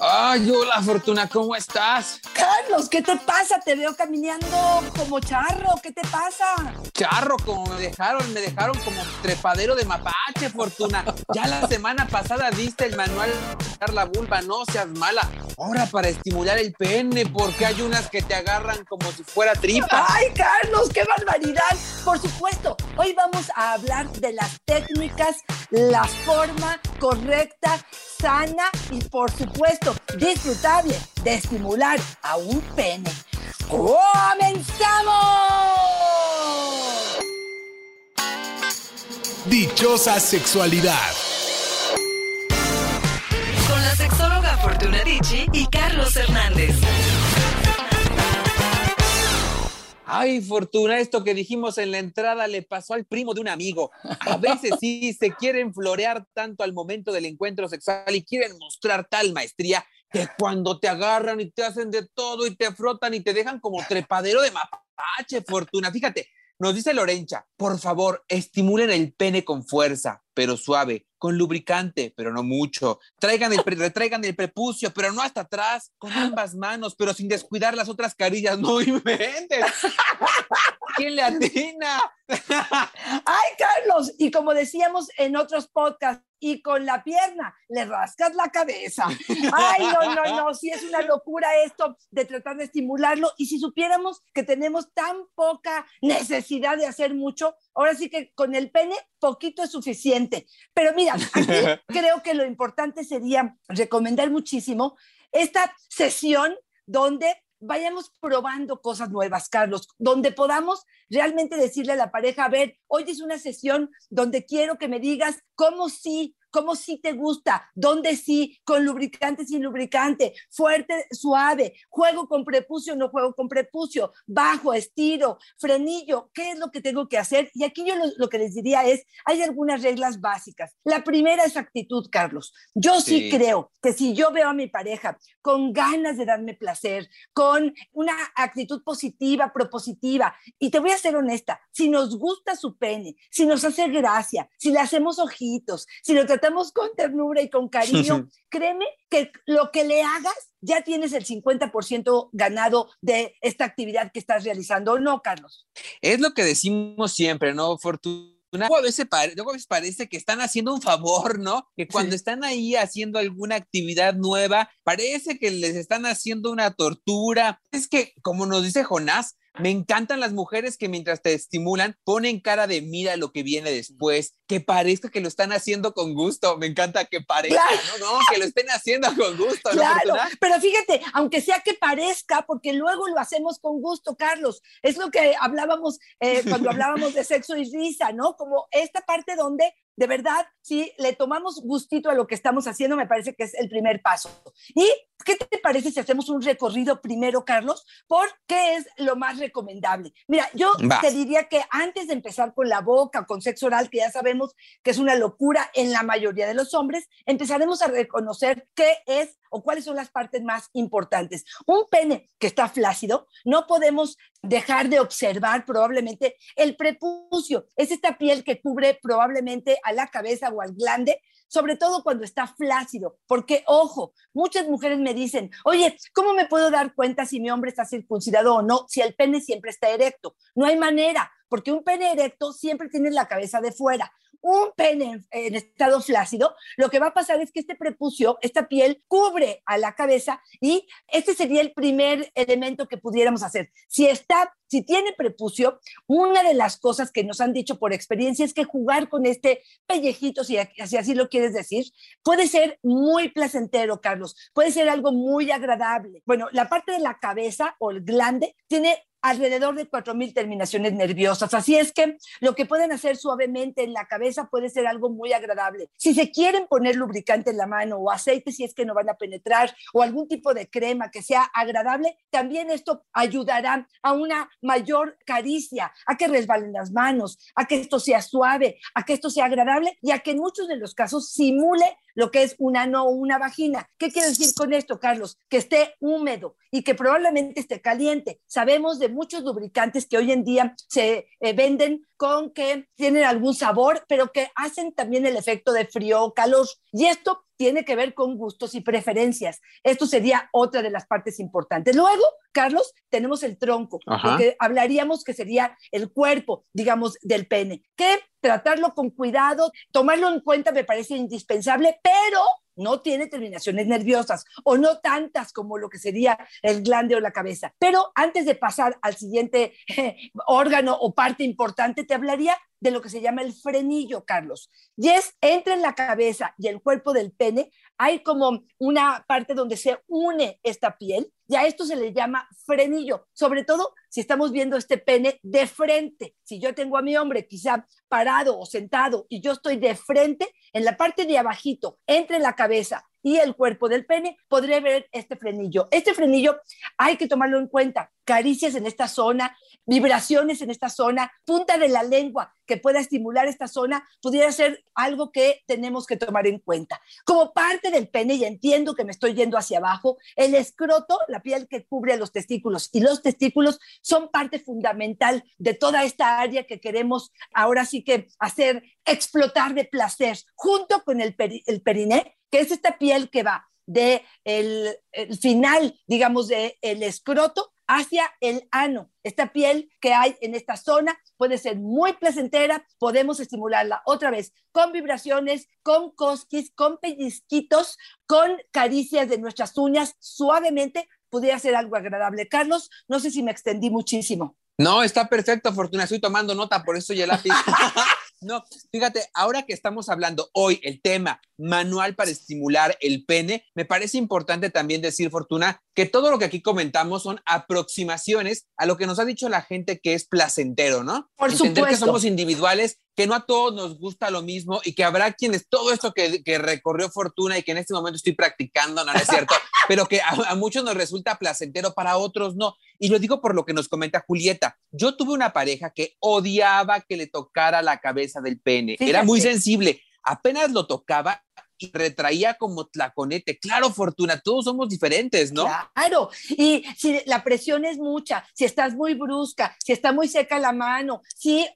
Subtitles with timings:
[0.00, 2.20] Ay, hola Fortuna, ¿cómo estás?
[2.32, 3.60] Carlos, ¿qué te pasa?
[3.64, 4.48] Te veo caminando
[4.96, 6.46] como charro, ¿qué te pasa?
[6.92, 11.04] Charro, como me dejaron, me dejaron como trepadero de mapache, Fortuna.
[11.32, 13.30] Ya la semana pasada diste el manual
[13.78, 15.30] para la vulva, no seas mala.
[15.58, 20.06] Ahora para estimular el pene, porque hay unas que te agarran como si fuera tripa.
[20.08, 21.76] ¡Ay, Carlos, qué barbaridad!
[22.04, 25.36] Por supuesto, hoy vamos a hablar de las técnicas,
[25.70, 27.78] la forma correcta,
[28.24, 33.10] sana y por supuesto disfrutable de estimular a un pene.
[33.68, 35.12] ¡Comenzamos!
[39.44, 41.12] Dichosa sexualidad.
[43.68, 46.74] Con la sexóloga Fortuna Dicci y Carlos Hernández.
[50.06, 53.90] Ay, Fortuna, esto que dijimos en la entrada le pasó al primo de un amigo.
[54.20, 59.08] A veces sí se quieren florear tanto al momento del encuentro sexual y quieren mostrar
[59.08, 63.20] tal maestría que cuando te agarran y te hacen de todo y te frotan y
[63.20, 65.90] te dejan como trepadero de mapache, Fortuna.
[65.90, 72.12] Fíjate, nos dice Lorencha, por favor, estimulen el pene con fuerza, pero suave, con lubricante,
[72.16, 72.98] pero no mucho.
[73.18, 77.74] Traigan el, retraigan el prepucio, pero no hasta atrás, con ambas manos, pero sin descuidar
[77.74, 78.58] las otras carillas.
[78.58, 79.64] No inventes.
[80.96, 82.00] ¿Quién le atina?
[82.28, 88.50] Ay, Carlos, y como decíamos en otros podcasts, y con la pierna le rascas la
[88.50, 89.06] cabeza.
[89.52, 93.32] Ay, no, no, no, sí es una locura esto de tratar de estimularlo.
[93.38, 98.54] Y si supiéramos que tenemos tan poca necesidad de hacer mucho, ahora sí que con
[98.54, 100.23] el pene poquito es suficiente.
[100.72, 101.46] Pero mira, aquí
[101.88, 104.96] creo que lo importante sería recomendar muchísimo
[105.32, 106.54] esta sesión
[106.86, 107.26] donde
[107.60, 113.04] vayamos probando cosas nuevas, Carlos, donde podamos realmente decirle a la pareja, a ver, hoy
[113.06, 118.14] es una sesión donde quiero que me digas cómo sí, cómo sí te gusta, dónde
[118.14, 124.72] sí, con lubricante, sin lubricante, fuerte, suave, juego con prepucio, no juego con prepucio, bajo,
[124.72, 127.50] estiro, frenillo, ¿qué es lo que tengo que hacer?
[127.54, 130.76] Y aquí yo lo, lo que les diría es, hay algunas reglas básicas.
[130.84, 132.54] La primera es actitud, Carlos.
[132.72, 133.22] Yo sí.
[133.22, 137.74] sí creo que si yo veo a mi pareja con ganas de darme placer, con
[137.90, 143.16] una actitud positiva, propositiva, y te voy a ser honesta, si nos gusta su pene,
[143.28, 147.68] si nos hace gracia, si le hacemos ojitos, si lo tratamos con ternura y con
[147.68, 154.12] cariño, créeme que lo que le hagas, ya tienes el 50% ganado de esta actividad
[154.12, 155.66] que estás realizando, ¿no, Carlos?
[156.00, 158.34] Es lo que decimos siempre, ¿no, Fortuna?
[158.58, 161.68] Luego a, veces luego a veces parece que están haciendo un favor, ¿no?
[161.76, 162.16] Que cuando sí.
[162.16, 167.60] están ahí haciendo alguna actividad nueva, parece que les están haciendo una tortura.
[167.72, 172.40] Es que, como nos dice Jonás, me encantan las mujeres que mientras te estimulan ponen
[172.40, 176.56] cara de mira lo que viene después, que parezca que lo están haciendo con gusto.
[176.58, 177.82] Me encanta que parezca, claro.
[178.00, 179.70] no, no, que lo estén haciendo con gusto.
[179.70, 184.60] Claro, ¿no, pero fíjate, aunque sea que parezca, porque luego lo hacemos con gusto, Carlos.
[184.82, 188.36] Es lo que hablábamos eh, cuando hablábamos de sexo y risa, ¿no?
[188.36, 192.96] Como esta parte donde de verdad, si le tomamos gustito a lo que estamos haciendo,
[192.96, 194.30] me parece que es el primer paso.
[194.74, 194.88] ¿Y
[195.24, 197.86] qué te parece si hacemos un recorrido primero, Carlos?
[198.06, 200.12] ¿Por qué es lo más recomendable?
[200.26, 201.00] Mira, yo Va.
[201.00, 204.54] te diría que antes de empezar con la boca, con sexo oral, que ya sabemos
[204.82, 209.38] que es una locura en la mayoría de los hombres, empezaremos a reconocer qué es
[209.54, 211.44] o cuáles son las partes más importantes.
[211.64, 217.68] Un pene que está flácido, no podemos dejar de observar probablemente el prepucio.
[217.76, 222.24] Es esta piel que cubre probablemente a la cabeza o al glande, sobre todo cuando
[222.24, 227.38] está flácido, porque ojo, muchas mujeres me dicen, oye, ¿cómo me puedo dar cuenta si
[227.38, 228.86] mi hombre está circuncidado o no?
[228.88, 230.34] Si el pene siempre está erecto.
[230.56, 234.12] No hay manera, porque un pene erecto siempre tiene la cabeza de fuera
[234.44, 238.68] un pene en, estado flácido, lo que va a pasar es que este prepucio, esta
[238.68, 243.70] piel, cubre a la cabeza y este sería el primer elemento que pudiéramos hacer.
[243.88, 248.44] Si está, si tiene prepucio, una de las cosas que nos han dicho por experiencia
[248.44, 251.86] es que jugar con este pellejito, si, si así lo quieres decir,
[252.22, 256.22] puede ser muy placentero, Carlos, puede ser algo muy agradable.
[256.26, 261.54] Bueno, la parte de la cabeza o el glande tiene alrededor de 4.000 terminaciones nerviosas.
[261.54, 265.32] Así es que lo que pueden hacer suavemente en la cabeza puede ser algo muy
[265.32, 265.88] agradable.
[265.96, 269.08] Si se quieren poner lubricante en la mano o aceite si es que no van
[269.08, 274.50] a penetrar o algún tipo de crema que sea agradable, también esto ayudará a una
[274.60, 279.30] mayor caricia, a que resbalen las manos, a que esto sea suave, a que esto
[279.30, 282.86] sea agradable y a que en muchos de los casos simule lo que es una
[282.86, 283.88] no o una vagina.
[283.98, 285.38] ¿Qué quiere decir con esto, Carlos?
[285.48, 288.40] Que esté húmedo y que probablemente esté caliente.
[288.46, 293.54] Sabemos de muchos lubricantes que hoy en día se eh, venden con que tienen algún
[293.54, 296.66] sabor, pero que hacen también el efecto de frío o calor.
[296.92, 299.60] Y esto tiene que ver con gustos y preferencias.
[299.82, 301.94] Esto sería otra de las partes importantes.
[301.94, 304.00] Luego, Carlos, tenemos el tronco,
[304.38, 310.40] que hablaríamos que sería el cuerpo, digamos, del pene, que tratarlo con cuidado, tomarlo en
[310.40, 312.40] cuenta me parece indispensable, pero
[312.76, 317.32] no tiene terminaciones nerviosas o no tantas como lo que sería el glande o la
[317.32, 317.74] cabeza.
[317.78, 319.74] Pero antes de pasar al siguiente
[320.46, 324.70] órgano o parte importante, te hablaría de lo que se llama el frenillo, Carlos.
[324.94, 329.78] Y es entre la cabeza y el cuerpo del pene, hay como una parte donde
[329.78, 334.52] se une esta piel y a esto se le llama frenillo, sobre todo si estamos
[334.52, 336.36] viendo este pene de frente.
[336.42, 340.52] Si yo tengo a mi hombre quizá parado o sentado y yo estoy de frente,
[340.74, 345.08] en la parte de abajito, entre la cabeza y el cuerpo del pene, podré ver
[345.10, 345.88] este frenillo.
[345.90, 346.60] Este frenillo
[346.98, 348.12] hay que tomarlo en cuenta.
[348.24, 349.56] Caricias en esta zona,
[349.86, 354.84] vibraciones en esta zona, punta de la lengua que pueda estimular esta zona, pudiera ser
[354.94, 357.00] algo que tenemos que tomar en cuenta.
[357.24, 361.40] Como parte del pene, y entiendo que me estoy yendo hacia abajo, el escroto, la
[361.40, 366.64] piel que cubre los testículos y los testículos son parte fundamental de toda esta área
[366.64, 371.34] que queremos ahora sí que hacer explotar de placer, junto con el,
[371.66, 374.96] el periné, que es esta piel que va de el,
[375.40, 379.10] final, digamos, del el escroto hacia el ano.
[379.24, 384.52] Esta piel que hay en esta zona puede ser muy placentera, podemos estimularla otra vez
[384.70, 387.98] con vibraciones, con cosquis, con pellizquitos,
[388.28, 392.46] con caricias de nuestras uñas, suavemente, pudiera ser algo agradable.
[392.48, 394.56] Carlos, no sé si me extendí muchísimo.
[394.78, 396.04] No, está perfecto, Fortuna.
[396.04, 397.36] Estoy tomando nota, por eso ya la
[398.40, 403.84] No, fíjate, ahora que estamos hablando hoy el tema manual para estimular el pene, me
[403.84, 408.96] parece importante también decir, Fortuna, que todo lo que aquí comentamos son aproximaciones a lo
[408.96, 411.30] que nos ha dicho la gente que es placentero, ¿no?
[411.36, 415.04] Por Entender que somos individuales, que no a todos nos gusta lo mismo y que
[415.04, 419.12] habrá quienes todo esto que, recorrió Fortuna y que en este momento estoy practicando, no,
[419.12, 419.54] es cierto,
[419.88, 422.74] pero que a, muchos nos resulta placentero, para otros no.
[422.98, 424.78] Y lo digo por lo que nos comenta Julieta.
[424.90, 429.40] Yo tuve una pareja que odiaba que le tocara la cabeza del pene, era muy
[429.40, 431.43] sensible, apenas lo tocaba
[431.92, 433.58] retraía como tlaconete.
[433.58, 435.66] Claro, Fortuna, todos somos diferentes, ¿no?
[435.94, 440.58] Claro, y si la presión es mucha, si estás muy brusca, si está muy seca
[440.58, 441.66] la mano, si,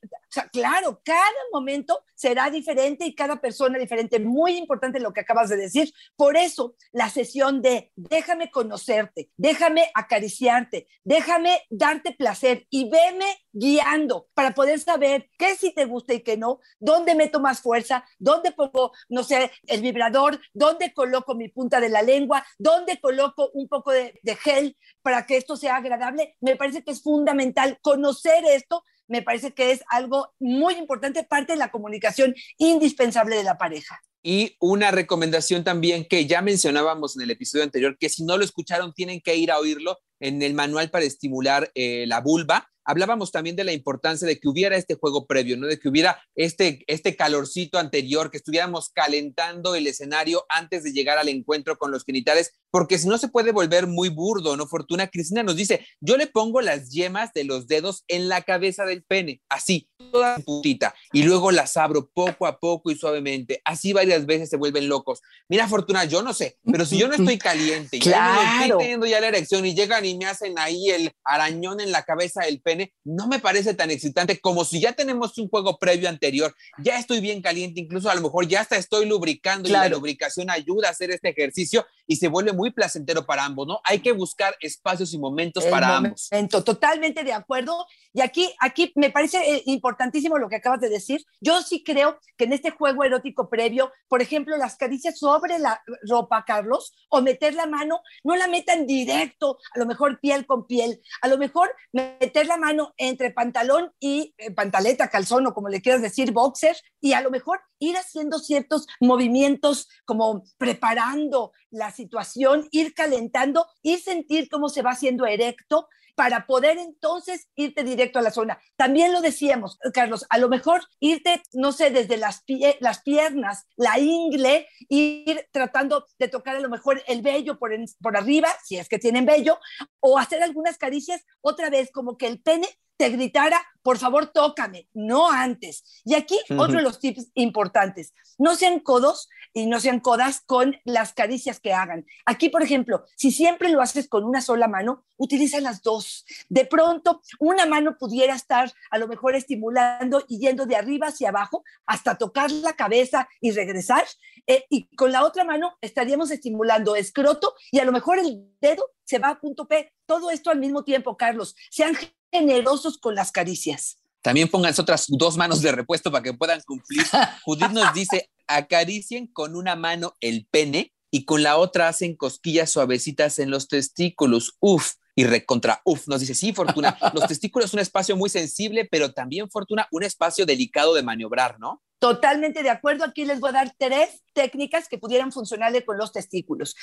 [0.53, 1.21] claro, cada
[1.53, 4.19] momento será diferente y cada persona diferente.
[4.19, 5.93] Muy importante lo que acabas de decir.
[6.17, 14.29] Por eso, la sesión de déjame conocerte, déjame acariciarte, déjame darte placer y veme guiando
[14.35, 18.51] para poder saber qué sí te gusta y qué no, dónde meto más fuerza, dónde
[18.51, 23.69] pongo, no sé, el vibrador, dónde coloco mi punta de la lengua, dónde coloco un
[23.69, 26.37] poco de, de gel para que esto sea agradable.
[26.41, 31.53] Me parece que es fundamental conocer esto me parece que es algo muy importante, parte
[31.53, 34.01] de la comunicación indispensable de la pareja.
[34.23, 38.45] Y una recomendación también que ya mencionábamos en el episodio anterior, que si no lo
[38.45, 43.31] escucharon tienen que ir a oírlo en el manual para estimular eh, la vulva hablábamos
[43.31, 45.67] también de la importancia de que hubiera este juego previo, ¿no?
[45.67, 51.19] De que hubiera este, este calorcito anterior, que estuviéramos calentando el escenario antes de llegar
[51.19, 54.67] al encuentro con los genitales, porque si no se puede volver muy burdo, ¿no?
[54.67, 58.85] Fortuna Cristina nos dice, yo le pongo las yemas de los dedos en la cabeza
[58.85, 63.93] del pene, así, toda putita, y luego las abro poco a poco y suavemente, así
[63.93, 65.21] varias veces se vuelven locos.
[65.49, 68.63] Mira, Fortuna, yo no sé, pero si yo no estoy caliente y claro.
[68.63, 72.03] estoy teniendo ya la erección y llegan y me hacen ahí el arañón en la
[72.03, 76.09] cabeza del pene, no me parece tan excitante como si ya tenemos un juego previo
[76.09, 79.89] anterior, ya estoy bien caliente, incluso a lo mejor ya hasta estoy lubricando y la
[79.89, 83.81] lubricación ayuda a hacer este ejercicio y se vuelve muy placentero para ambos, ¿no?
[83.85, 86.31] Hay que buscar espacios y momentos para ambos.
[86.65, 87.87] Totalmente de acuerdo.
[88.15, 91.23] Y aquí, aquí me parece eh, importantísimo lo que acabas de decir.
[91.41, 95.83] Yo sí creo que en este juego erótico previo, por ejemplo, las caricias sobre la
[96.09, 100.67] ropa, Carlos, o meter la mano, no la metan directo, a lo mejor piel con
[100.67, 105.69] piel, a lo mejor meter la mano entre pantalón y eh, pantaleta, calzón o como
[105.69, 111.91] le quieras decir, boxer, y a lo mejor ir haciendo ciertos movimientos como preparando la
[111.91, 118.19] situación, ir calentando, ir sentir cómo se va haciendo erecto para poder entonces irte directo
[118.19, 118.59] a la zona.
[118.75, 122.43] También lo decíamos, Carlos, a lo mejor irte, no sé, desde las,
[122.81, 127.71] las piernas, la ingle, ir tratando de tocar a lo mejor el vello por,
[128.03, 129.61] por arriba, si es que tienen vello,
[130.01, 132.67] o hacer algunas caricias otra vez, como que el pene
[132.99, 136.03] te gritara, por favor, tócame, no antes.
[136.05, 140.77] Y aquí otro de los tips importantes, no sean codos y no sean codas con
[140.85, 142.05] las caricias que hagan.
[142.27, 146.27] Aquí, por ejemplo, si siempre lo haces con una sola mano, utiliza las dos.
[146.49, 151.31] De pronto, una mano pudiera estar a lo mejor estimulando y yendo de arriba hacia
[151.31, 154.05] abajo hasta tocar la cabeza y regresar.
[154.47, 158.91] Eh, y con la otra mano estaríamos estimulando escroto y a lo mejor el dedo
[159.05, 159.93] se va a punto P.
[160.09, 161.55] Todo esto al mismo tiempo, Carlos.
[161.71, 161.95] Sean
[162.33, 163.99] generosos con las caricias.
[164.23, 167.03] También pónganse otras dos manos de repuesto para que puedan cumplir.
[167.45, 172.71] Judith nos dice, acaricien con una mano el pene y con la otra hacen cosquillas
[172.71, 174.57] suavecitas en los testículos.
[174.61, 178.87] Uf, y recontra, uf, nos dice, sí, Fortuna, los testículos es un espacio muy sensible,
[178.91, 181.83] pero también, Fortuna, un espacio delicado de maniobrar, ¿no?
[181.99, 183.05] Totalmente de acuerdo.
[183.05, 186.77] Aquí les voy a dar tres técnicas que pudieran funcionarle con los testículos.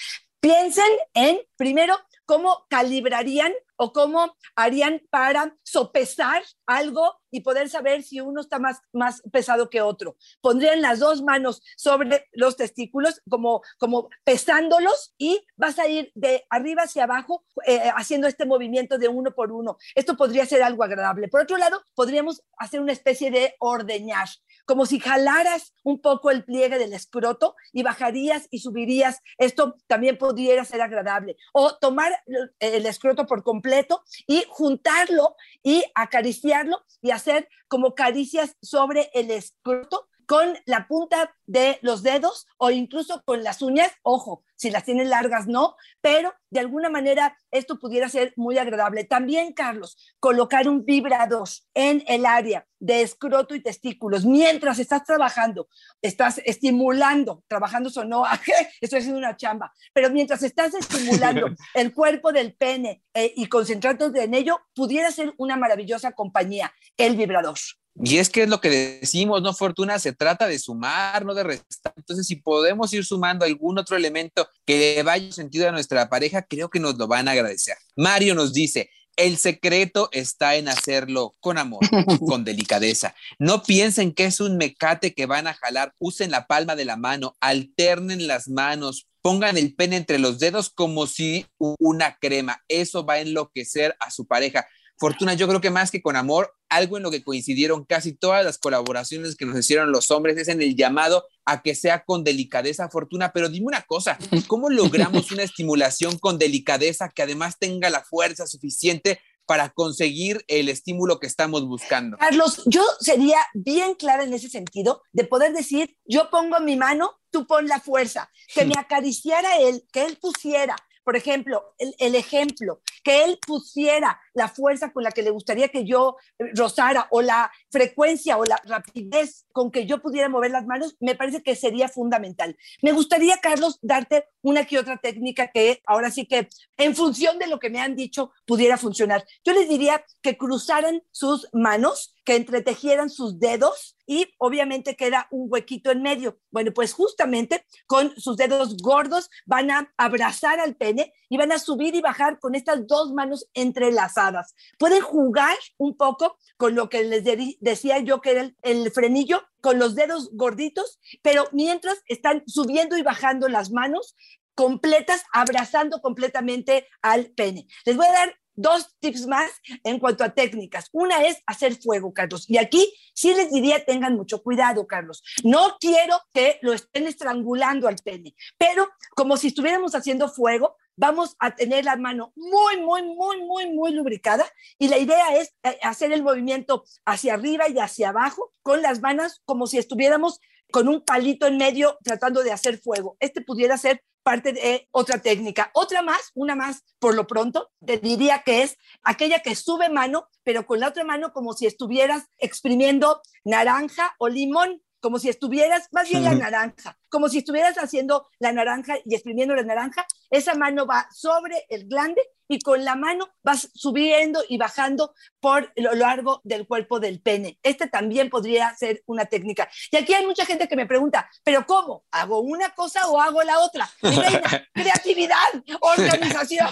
[0.45, 0.85] Piensen
[1.15, 1.95] en, primero,
[2.27, 8.79] cómo calibrarían o cómo harían para sopesar algo y poder saber si uno está más,
[8.93, 10.15] más pesado que otro.
[10.41, 16.45] Pondrían las dos manos sobre los testículos como, como pesándolos y vas a ir de
[16.49, 19.77] arriba hacia abajo eh, haciendo este movimiento de uno por uno.
[19.95, 21.27] Esto podría ser algo agradable.
[21.27, 24.29] Por otro lado, podríamos hacer una especie de ordeñar,
[24.65, 29.19] como si jalaras un poco el pliegue del escroto y bajarías y subirías.
[29.37, 30.34] Esto también podría
[30.65, 31.37] ser agradable.
[31.53, 32.11] O tomar
[32.59, 40.07] el escroto por completo y juntarlo y acariciarlo y hacer como caricias sobre el escroto
[40.25, 45.09] con la punta de los dedos o incluso con las uñas, ojo, si las tienen
[45.09, 49.03] largas no, pero de alguna manera esto pudiera ser muy agradable.
[49.03, 55.67] También, Carlos, colocar un vibrador en el área de escroto y testículos mientras estás trabajando,
[56.01, 58.23] estás estimulando, trabajando sonó,
[58.81, 64.23] estoy haciendo una chamba, pero mientras estás estimulando el cuerpo del pene eh, y concentrándote
[64.23, 67.57] en ello, pudiera ser una maravillosa compañía, el vibrador.
[68.03, 69.99] Y es que es lo que decimos, ¿no, Fortuna?
[69.99, 71.93] Se trata de sumar, no de restar.
[71.95, 76.41] Entonces, si podemos ir sumando algún otro elemento que le vaya sentido a nuestra pareja,
[76.41, 77.77] creo que nos lo van a agradecer.
[77.95, 81.79] Mario nos dice, el secreto está en hacerlo con amor,
[82.27, 83.15] con delicadeza.
[83.39, 85.93] No piensen que es un mecate que van a jalar.
[85.99, 90.69] Usen la palma de la mano, alternen las manos, pongan el pene entre los dedos
[90.69, 92.61] como si una crema.
[92.67, 94.67] Eso va a enloquecer a su pareja.
[94.97, 98.43] Fortuna, yo creo que más que con amor, algo en lo que coincidieron casi todas
[98.43, 102.23] las colaboraciones que nos hicieron los hombres es en el llamado a que sea con
[102.23, 103.31] delicadeza, Fortuna.
[103.33, 104.17] Pero dime una cosa,
[104.47, 110.69] ¿cómo logramos una estimulación con delicadeza que además tenga la fuerza suficiente para conseguir el
[110.69, 112.17] estímulo que estamos buscando?
[112.17, 117.11] Carlos, yo sería bien clara en ese sentido de poder decir, yo pongo mi mano,
[117.29, 122.81] tú pon la fuerza, que me acariciara él, que él pusiera por ejemplo, el, ejemplo,
[123.03, 127.21] que él pusiera la fuerza con la que le gustaría que yo eh, rozara o
[127.21, 131.55] la frecuencia o la rapidez con que yo pudiera mover las manos, me parece que
[131.55, 132.57] sería fundamental.
[132.81, 137.47] Me gustaría, Carlos, darte una que otra técnica que ahora sí que en función de
[137.47, 139.23] lo que me han dicho pudiera funcionar.
[139.43, 145.47] Yo les diría que cruzaran sus manos, que entretejieran sus dedos y obviamente queda un
[145.49, 146.39] huequito en medio.
[146.51, 151.59] Bueno, pues justamente con sus dedos gordos van a abrazar al pene y van a
[151.59, 154.55] subir y bajar con estas dos manos entrelazadas.
[154.77, 157.23] Pueden jugar un poco con lo que les
[157.59, 162.97] decía yo que era el, el frenillo, con los dedos gorditos, pero mientras están subiendo
[162.97, 164.15] y bajando las manos
[164.55, 167.67] completas, abrazando completamente al pene.
[167.85, 169.51] Les voy a dar dos tips más
[169.83, 170.89] en cuanto a técnicas.
[170.91, 172.49] Una es hacer fuego, Carlos.
[172.49, 175.23] Y aquí sí les diría, tengan mucho cuidado, Carlos.
[175.43, 181.35] No quiero que lo estén estrangulando al pene, pero como si estuviéramos haciendo fuego, vamos
[181.39, 184.45] a tener la mano muy, muy, muy, muy, muy lubricada
[184.77, 189.01] y la idea es eh, hacer el movimiento hacia arriba y hacia abajo con las
[189.01, 190.39] manos como si estuviéramos
[190.71, 193.17] con un palito en medio tratando de hacer fuego.
[193.19, 195.69] Este pudiera ser parte de otra técnica.
[195.73, 200.27] Otra más, una más por lo pronto, te diría que es aquella que sube mano,
[200.43, 205.87] pero con la otra mano como si estuvieras exprimiendo naranja o limón como si estuvieras,
[205.91, 210.55] más bien la naranja, como si estuvieras haciendo la naranja y exprimiendo la naranja, esa
[210.55, 215.93] mano va sobre el glande y con la mano vas subiendo y bajando por lo
[215.93, 217.59] largo del cuerpo del pene.
[217.63, 219.69] Este también podría ser una técnica.
[219.91, 222.05] Y aquí hay mucha gente que me pregunta, ¿pero cómo?
[222.11, 223.89] ¿Hago una cosa o hago la otra?
[224.73, 225.35] creatividad,
[225.81, 226.69] organización.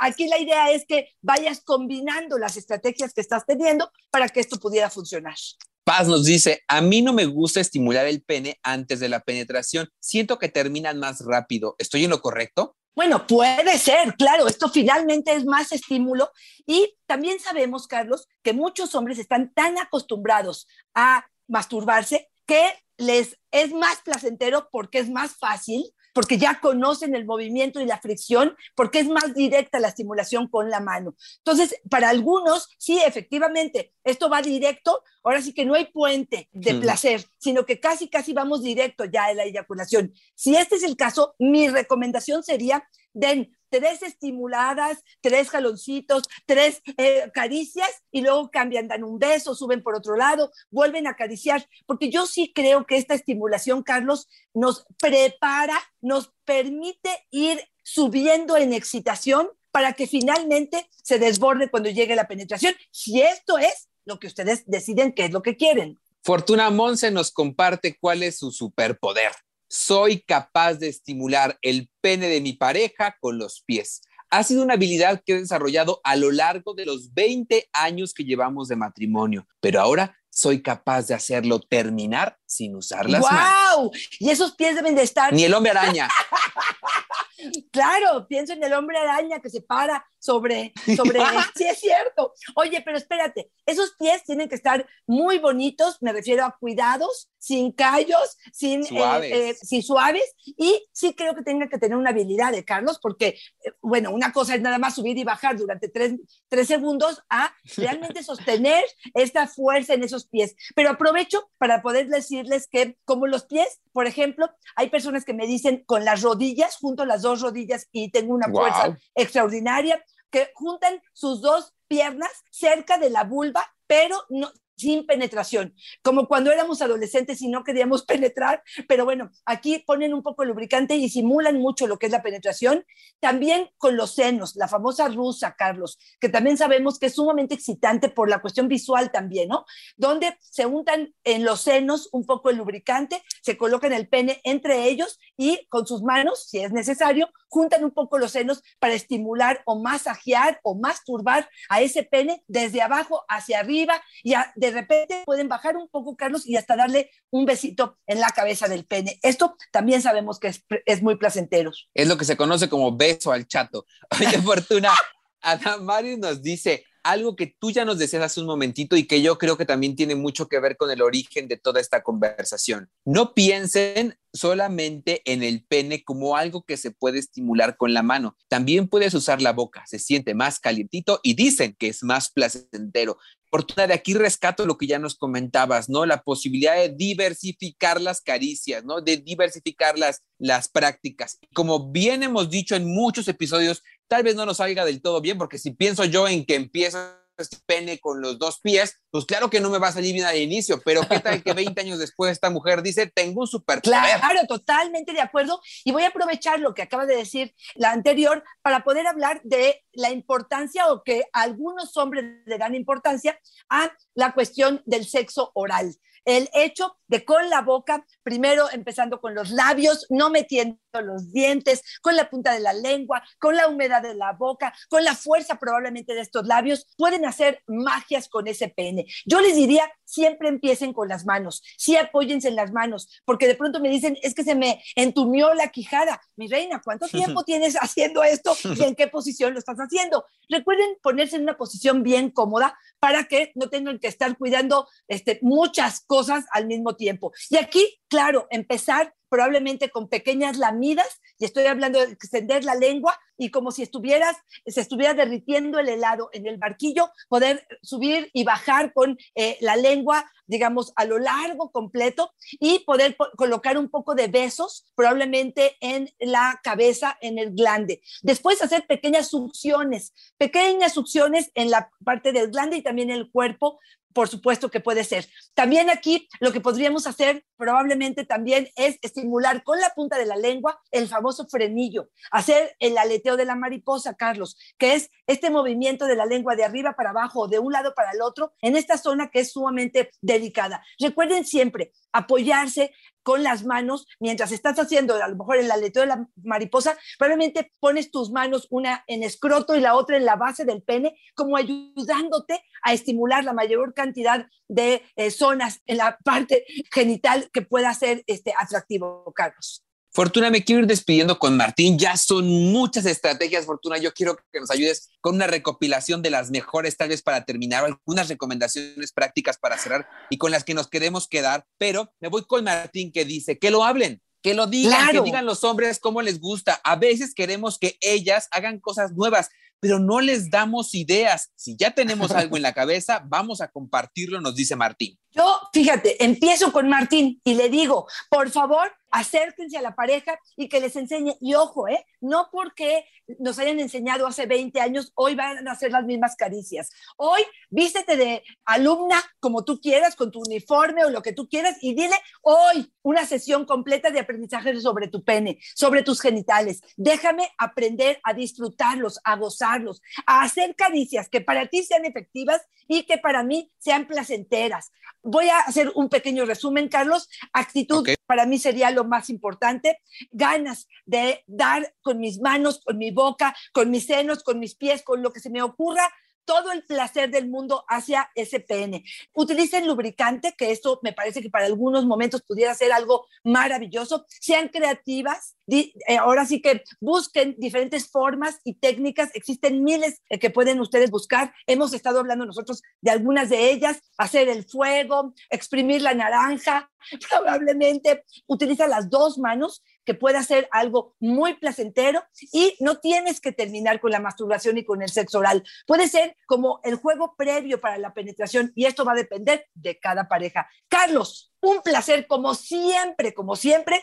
[0.00, 4.58] Aquí la idea es que vayas combinando las estrategias que estás teniendo para que esto
[4.58, 5.36] pudiera funcionar.
[5.84, 9.88] Paz nos dice, a mí no me gusta estimular el pene antes de la penetración.
[10.00, 11.76] Siento que terminan más rápido.
[11.78, 12.76] ¿Estoy en lo correcto?
[12.98, 16.32] Bueno, puede ser, claro, esto finalmente es más estímulo.
[16.66, 23.72] Y también sabemos, Carlos, que muchos hombres están tan acostumbrados a masturbarse que les es
[23.72, 25.84] más placentero porque es más fácil
[26.18, 30.68] porque ya conocen el movimiento y la fricción, porque es más directa la estimulación con
[30.68, 31.14] la mano.
[31.36, 36.74] Entonces, para algunos, sí, efectivamente, esto va directo, ahora sí que no hay puente de
[36.74, 40.12] placer, sino que casi, casi vamos directo ya a la eyaculación.
[40.34, 42.82] Si este es el caso, mi recomendación sería,
[43.12, 49.82] den tres estimuladas, tres jaloncitos, tres eh, caricias y luego cambian, dan un beso, suben
[49.82, 54.86] por otro lado, vuelven a acariciar, porque yo sí creo que esta estimulación, Carlos, nos
[55.00, 62.28] prepara, nos permite ir subiendo en excitación para que finalmente se desborde cuando llegue la
[62.28, 65.98] penetración, si esto es lo que ustedes deciden que es lo que quieren.
[66.22, 69.32] Fortuna Monse nos comparte cuál es su superpoder
[69.68, 74.02] soy capaz de estimular el pene de mi pareja con los pies.
[74.30, 78.24] Ha sido una habilidad que he desarrollado a lo largo de los 20 años que
[78.24, 83.90] llevamos de matrimonio, pero ahora soy capaz de hacerlo terminar sin usar las ¡Wow!
[84.20, 85.32] Y esos pies deben de estar.
[85.32, 86.08] Ni el hombre araña.
[87.72, 91.20] claro, pienso en el hombre araña que se para sobre, sobre,
[91.56, 92.34] sí es cierto.
[92.54, 97.72] Oye, pero espérate, esos pies tienen que estar muy bonitos, me refiero a cuidados, sin
[97.72, 102.10] callos, sin eh, suaves, eh, sin suaves y sí creo que tenga que tener una
[102.10, 105.88] habilidad de Carlos, porque, eh, bueno, una cosa es nada más subir y bajar durante
[105.88, 106.14] tres,
[106.48, 110.56] tres segundos a realmente sostener esta fuerza en esos pies.
[110.74, 115.46] Pero aprovecho para poder decirles que como los pies, por ejemplo, hay personas que me
[115.46, 120.50] dicen con las rodillas, junto a las dos rodillas y tengo una fuerza extraordinaria que
[120.54, 126.80] juntan sus dos piernas cerca de la vulva, pero no, sin penetración, como cuando éramos
[126.80, 131.58] adolescentes y no queríamos penetrar, pero bueno, aquí ponen un poco de lubricante y simulan
[131.58, 132.84] mucho lo que es la penetración.
[133.18, 138.08] También con los senos, la famosa rusa, Carlos, que también sabemos que es sumamente excitante
[138.08, 139.64] por la cuestión visual también, ¿no?
[139.96, 144.88] Donde se untan en los senos un poco el lubricante, se colocan el pene entre
[144.88, 149.62] ellos y con sus manos, si es necesario, juntan un poco los senos para estimular
[149.64, 155.48] o masajear o masturbar a ese pene desde abajo hacia arriba y de repente pueden
[155.48, 159.18] bajar un poco, Carlos, y hasta darle un besito en la cabeza del pene.
[159.22, 161.72] Esto también sabemos que es, es muy placentero.
[161.94, 163.86] Es lo que se conoce como beso al chato.
[164.20, 164.92] Oye, Fortuna,
[165.40, 169.22] Ana Mario nos dice, algo que tú ya nos decías hace un momentito y que
[169.22, 172.90] yo creo que también tiene mucho que ver con el origen de toda esta conversación.
[173.04, 178.36] No piensen solamente en el pene como algo que se puede estimular con la mano.
[178.48, 183.18] También puedes usar la boca, se siente más calientito y dicen que es más placentero.
[183.50, 186.04] Fortuna, de aquí rescato lo que ya nos comentabas, ¿no?
[186.04, 189.00] La posibilidad de diversificar las caricias, ¿no?
[189.00, 191.38] De diversificar las, las prácticas.
[191.54, 195.38] Como bien hemos dicho en muchos episodios, tal vez no nos salga del todo bien,
[195.38, 199.48] porque si pienso yo en que empieza este pene con los dos pies, pues claro
[199.48, 201.98] que no me va a salir bien al inicio, pero qué tal que 20 años
[201.98, 205.60] después esta mujer dice, tengo un super Claro, totalmente de acuerdo.
[205.84, 209.84] Y voy a aprovechar lo que acaba de decir la anterior para poder hablar de
[209.92, 215.94] la importancia o que algunos hombres le dan importancia a la cuestión del sexo oral
[216.28, 221.82] el hecho de con la boca, primero empezando con los labios, no metiendo los dientes,
[222.02, 225.58] con la punta de la lengua, con la humedad de la boca, con la fuerza
[225.58, 229.06] probablemente de estos labios, pueden hacer magias con ese pene.
[229.24, 233.54] Yo les diría, siempre empiecen con las manos, sí apóyense en las manos, porque de
[233.54, 236.20] pronto me dicen, es que se me entumió la quijada.
[236.36, 240.26] Mi reina, ¿cuánto tiempo tienes haciendo esto y en qué posición lo estás haciendo?
[240.50, 245.38] Recuerden ponerse en una posición bien cómoda para que no tengan que estar cuidando este,
[245.40, 246.17] muchas cosas
[246.52, 247.32] al mismo tiempo.
[247.50, 253.18] Y aquí, claro, empezar probablemente con pequeñas lamidas, y estoy hablando de extender la lengua
[253.36, 258.42] y como si estuvieras, se estuviera derritiendo el helado en el barquillo, poder subir y
[258.42, 264.16] bajar con eh, la lengua, digamos, a lo largo completo y poder colocar un poco
[264.16, 268.00] de besos, probablemente en la cabeza, en el glande.
[268.22, 273.78] Después hacer pequeñas succiones, pequeñas succiones en la parte del glande y también el cuerpo
[274.18, 275.28] por supuesto que puede ser.
[275.54, 280.34] También aquí lo que podríamos hacer probablemente también es estimular con la punta de la
[280.34, 286.06] lengua el famoso frenillo, hacer el aleteo de la mariposa, Carlos, que es este movimiento
[286.06, 288.98] de la lengua de arriba para abajo, de un lado para el otro, en esta
[288.98, 290.82] zona que es sumamente delicada.
[290.98, 292.92] Recuerden siempre apoyarse
[293.28, 297.74] con las manos mientras estás haciendo a lo mejor el aleteo de la mariposa, probablemente
[297.78, 301.58] pones tus manos una en escroto y la otra en la base del pene, como
[301.58, 307.92] ayudándote a estimular la mayor cantidad de eh, zonas en la parte genital que pueda
[307.92, 309.84] ser este, atractivo, Carlos.
[310.18, 311.96] Fortuna, me quiero ir despidiendo con Martín.
[311.96, 313.98] Ya son muchas estrategias, Fortuna.
[313.98, 317.84] Yo quiero que nos ayudes con una recopilación de las mejores, tal vez para terminar,
[317.84, 321.66] algunas recomendaciones prácticas para cerrar y con las que nos queremos quedar.
[321.78, 325.46] Pero me voy con Martín que dice que lo hablen, que lo digan, que digan
[325.46, 326.80] los hombres cómo les gusta.
[326.82, 331.52] A veces queremos que ellas hagan cosas nuevas, pero no les damos ideas.
[331.54, 335.16] Si ya tenemos algo en la cabeza, vamos a compartirlo, nos dice Martín.
[335.30, 340.68] Yo, fíjate, empiezo con Martín y le digo, por favor, acérquense a la pareja y
[340.68, 341.36] que les enseñe.
[341.40, 342.04] Y ojo, ¿eh?
[342.20, 343.04] no porque
[343.38, 346.90] nos hayan enseñado hace 20 años, hoy van a hacer las mismas caricias.
[347.16, 351.76] Hoy vístete de alumna como tú quieras, con tu uniforme o lo que tú quieras,
[351.80, 356.80] y dile hoy una sesión completa de aprendizaje sobre tu pene, sobre tus genitales.
[356.96, 363.04] Déjame aprender a disfrutarlos, a gozarlos, a hacer caricias que para ti sean efectivas y
[363.04, 364.90] que para mí sean placenteras.
[365.22, 367.28] Voy a hacer un pequeño resumen, Carlos.
[367.52, 370.00] Actitud para mí sería lo más importante.
[370.30, 375.02] Ganas de dar con mis manos, con mi boca, con mis senos, con mis pies,
[375.02, 376.06] con lo que se me ocurra,
[376.48, 379.04] todo el placer del mundo hacia ese pene.
[379.34, 384.24] Utilicen lubricante, que esto me parece que para algunos momentos pudiera ser algo maravilloso.
[384.40, 385.56] Sean creativas.
[385.66, 389.28] Eh, ahora sí que busquen diferentes formas y técnicas.
[389.34, 391.52] Existen miles eh, que pueden ustedes buscar.
[391.66, 394.00] Hemos estado hablando nosotros de algunas de ellas.
[394.16, 396.90] Hacer el fuego, exprimir la naranja.
[397.30, 403.52] Probablemente utiliza las dos manos que pueda ser algo muy placentero y no tienes que
[403.52, 405.62] terminar con la masturbación y con el sexo oral.
[405.86, 410.00] Puede ser como el juego previo para la penetración y esto va a depender de
[410.00, 410.66] cada pareja.
[410.88, 414.02] Carlos, un placer como siempre, como siempre,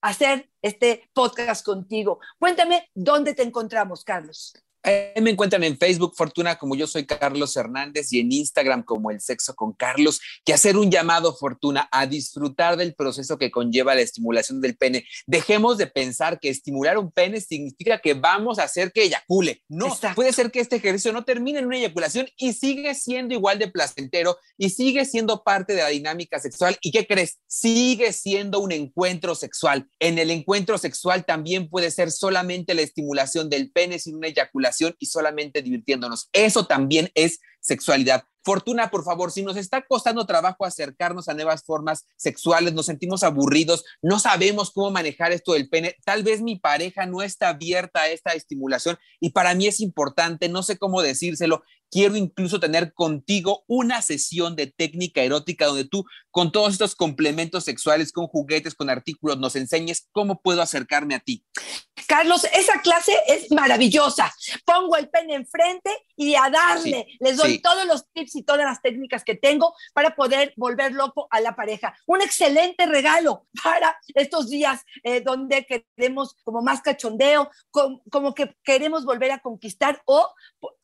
[0.00, 2.18] hacer este podcast contigo.
[2.38, 8.12] Cuéntame dónde te encontramos, Carlos me encuentran en Facebook, Fortuna, como yo soy Carlos Hernández,
[8.12, 12.76] y en Instagram como El Sexo con Carlos, que hacer un llamado, Fortuna, a disfrutar
[12.76, 15.04] del proceso que conlleva la estimulación del pene.
[15.26, 19.62] Dejemos de pensar que estimular un pene significa que vamos a hacer que eyacule.
[19.68, 23.58] No, puede ser que este ejercicio no termine en una eyaculación y sigue siendo igual
[23.58, 26.76] de placentero y sigue siendo parte de la dinámica sexual.
[26.80, 27.38] ¿Y qué crees?
[27.46, 29.88] Sigue siendo un encuentro sexual.
[30.00, 34.71] En el encuentro sexual también puede ser solamente la estimulación del pene sin una eyaculación
[34.98, 36.28] y solamente divirtiéndonos.
[36.32, 38.24] Eso también es sexualidad.
[38.44, 43.22] Fortuna, por favor, si nos está costando trabajo acercarnos a nuevas formas sexuales, nos sentimos
[43.22, 48.02] aburridos, no sabemos cómo manejar esto del pene, tal vez mi pareja no está abierta
[48.02, 52.94] a esta estimulación y para mí es importante, no sé cómo decírselo, quiero incluso tener
[52.94, 58.74] contigo una sesión de técnica erótica donde tú con todos estos complementos sexuales, con juguetes,
[58.74, 61.44] con artículos, nos enseñes cómo puedo acercarme a ti.
[62.08, 64.32] Carlos, esa clase es maravillosa.
[64.64, 67.06] Pongo el pene enfrente y a darle.
[67.20, 71.28] Les doy todos los tips y todas las técnicas que tengo para poder volver loco
[71.30, 71.96] a la pareja.
[72.06, 79.04] Un excelente regalo para estos días eh, donde queremos como más cachondeo, como que queremos
[79.04, 80.28] volver a conquistar o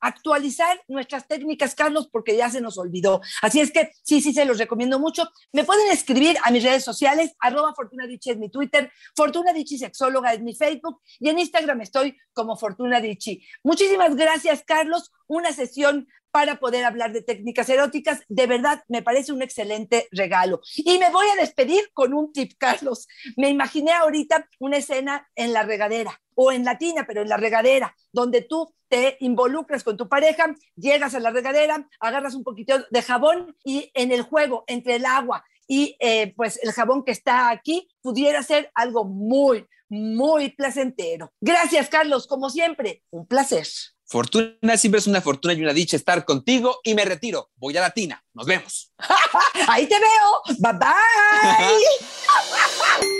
[0.00, 3.20] actualizar nuestras técnicas, Carlos, porque ya se nos olvidó.
[3.42, 5.28] Así es que sí, sí, se los recomiendo mucho.
[5.52, 10.33] Me pueden escribir a mis redes sociales, arroba Fortuna es mi Twitter, Fortuna Dichi Sexóloga
[10.33, 13.44] es mi Facebook y en Instagram estoy como Fortuna Dichi.
[13.62, 15.12] Muchísimas gracias, Carlos.
[15.26, 18.22] Una sesión para poder hablar de técnicas eróticas.
[18.29, 20.61] De verdad, me parece un excelente regalo.
[20.77, 23.09] Y me voy a despedir con un tip, Carlos.
[23.37, 27.38] Me imaginé ahorita una escena en la regadera o en la tina, pero en la
[27.38, 32.87] regadera, donde tú te involucras con tu pareja, llegas a la regadera, agarras un poquito
[32.88, 37.11] de jabón y en el juego entre el agua y eh, pues el jabón que
[37.11, 41.33] está aquí pudiera ser algo muy, muy placentero.
[41.40, 43.66] Gracias, Carlos, como siempre, un placer.
[44.09, 47.51] Fortuna siempre es una fortuna y una dicha estar contigo y me retiro.
[47.57, 48.25] Voy a la tina.
[48.33, 48.94] Nos vemos.
[49.68, 50.42] Ahí te veo.
[50.59, 50.88] Bye bye.